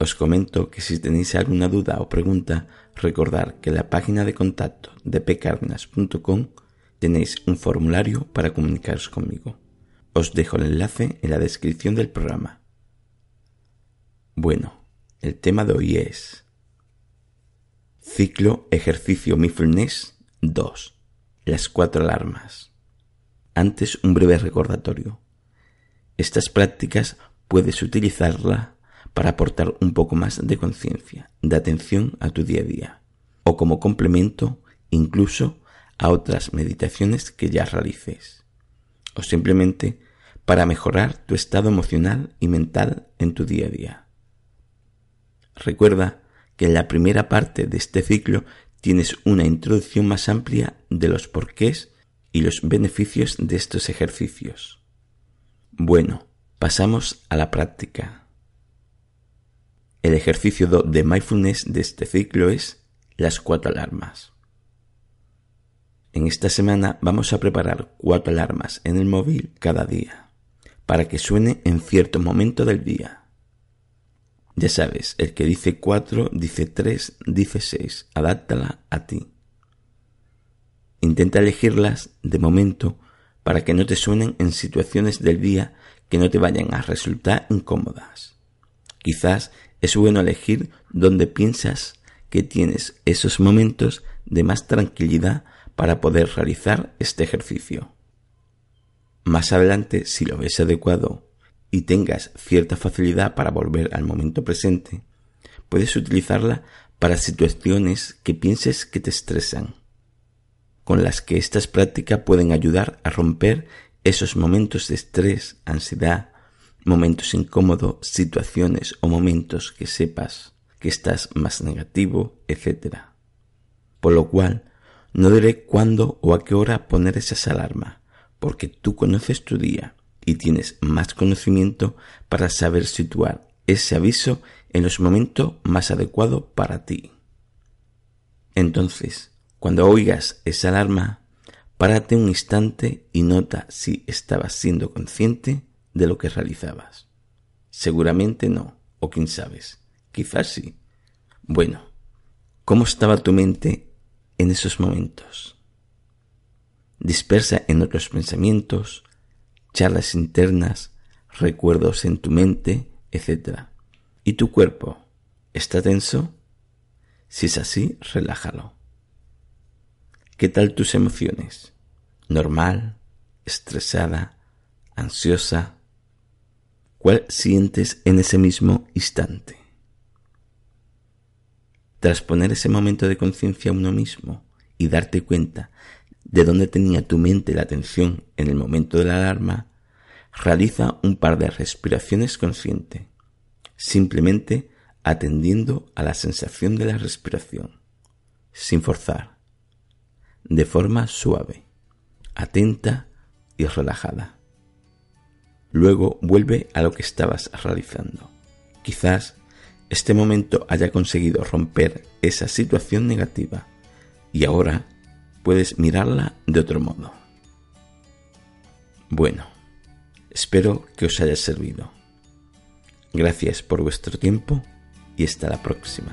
[0.00, 4.32] Os comento que si tenéis alguna duda o pregunta, recordar que en la página de
[4.32, 6.48] contacto de pcardenas.com
[6.98, 9.60] tenéis un formulario para comunicaros conmigo.
[10.14, 12.62] Os dejo el enlace en la descripción del programa.
[14.34, 14.88] Bueno,
[15.20, 16.46] el tema de hoy es
[18.00, 20.94] Ciclo Ejercicio Mindfulness 2.
[21.44, 22.72] Las cuatro alarmas.
[23.54, 25.20] Antes un breve recordatorio.
[26.16, 28.79] Estas prácticas puedes utilizarla
[29.14, 33.02] para aportar un poco más de conciencia, de atención a tu día a día,
[33.44, 35.60] o como complemento incluso
[35.98, 38.44] a otras meditaciones que ya realices,
[39.14, 40.00] o simplemente
[40.44, 44.06] para mejorar tu estado emocional y mental en tu día a día.
[45.54, 46.22] Recuerda
[46.56, 48.44] que en la primera parte de este ciclo
[48.80, 51.92] tienes una introducción más amplia de los porqués
[52.32, 54.82] y los beneficios de estos ejercicios.
[55.70, 56.26] Bueno,
[56.58, 58.19] pasamos a la práctica.
[60.02, 62.82] El ejercicio de mindfulness de este ciclo es
[63.18, 64.32] las cuatro alarmas.
[66.12, 70.30] En esta semana vamos a preparar cuatro alarmas en el móvil cada día,
[70.86, 73.26] para que suene en cierto momento del día.
[74.56, 79.30] Ya sabes, el que dice cuatro, dice tres, dice seis, adáptala a ti.
[81.02, 82.98] Intenta elegirlas de momento
[83.42, 85.74] para que no te suenen en situaciones del día
[86.08, 88.34] que no te vayan a resultar incómodas.
[88.98, 91.94] Quizás es bueno elegir donde piensas
[92.28, 95.44] que tienes esos momentos de más tranquilidad
[95.76, 97.92] para poder realizar este ejercicio.
[99.24, 101.28] Más adelante, si lo ves adecuado
[101.70, 105.02] y tengas cierta facilidad para volver al momento presente,
[105.68, 106.62] puedes utilizarla
[106.98, 109.76] para situaciones que pienses que te estresan,
[110.84, 113.66] con las que estas prácticas pueden ayudar a romper
[114.04, 116.29] esos momentos de estrés, ansiedad,
[116.84, 122.96] momentos incómodos, situaciones o momentos que sepas que estás más negativo, etc.
[124.00, 124.72] Por lo cual,
[125.12, 127.98] no diré cuándo o a qué hora poner esas alarmas,
[128.38, 129.94] porque tú conoces tu día
[130.24, 131.96] y tienes más conocimiento
[132.28, 134.40] para saber situar ese aviso
[134.70, 137.12] en los momentos más adecuados para ti.
[138.54, 141.20] Entonces, cuando oigas esa alarma,
[141.76, 145.62] párate un instante y nota si estabas siendo consciente
[145.94, 147.08] de lo que realizabas.
[147.70, 149.80] Seguramente no, o quién sabes,
[150.12, 150.78] quizás sí.
[151.42, 151.82] Bueno,
[152.64, 153.92] ¿cómo estaba tu mente
[154.38, 155.58] en esos momentos?
[156.98, 159.04] Dispersa en otros pensamientos,
[159.72, 160.92] charlas internas,
[161.30, 163.66] recuerdos en tu mente, etc.
[164.24, 164.98] ¿Y tu cuerpo?
[165.52, 166.34] ¿Está tenso?
[167.28, 168.74] Si es así, relájalo.
[170.36, 171.72] ¿Qué tal tus emociones?
[172.28, 172.98] ¿Normal?
[173.44, 174.38] ¿Estresada?
[174.94, 175.79] ¿Ansiosa?
[177.00, 179.56] ¿Cuál sientes en ese mismo instante?
[181.98, 184.44] Tras poner ese momento de conciencia a uno mismo
[184.76, 185.70] y darte cuenta
[186.24, 189.68] de dónde tenía tu mente la atención en el momento de la alarma,
[190.44, 193.08] realiza un par de respiraciones consciente,
[193.76, 194.70] simplemente
[195.02, 197.80] atendiendo a la sensación de la respiración,
[198.52, 199.38] sin forzar,
[200.44, 201.64] de forma suave,
[202.34, 203.08] atenta
[203.56, 204.39] y relajada.
[205.72, 208.30] Luego vuelve a lo que estabas realizando.
[208.82, 209.36] Quizás
[209.88, 213.66] este momento haya conseguido romper esa situación negativa
[214.32, 214.86] y ahora
[215.42, 217.12] puedes mirarla de otro modo.
[219.08, 219.46] Bueno,
[220.30, 221.90] espero que os haya servido.
[223.12, 224.62] Gracias por vuestro tiempo
[225.16, 226.12] y hasta la próxima.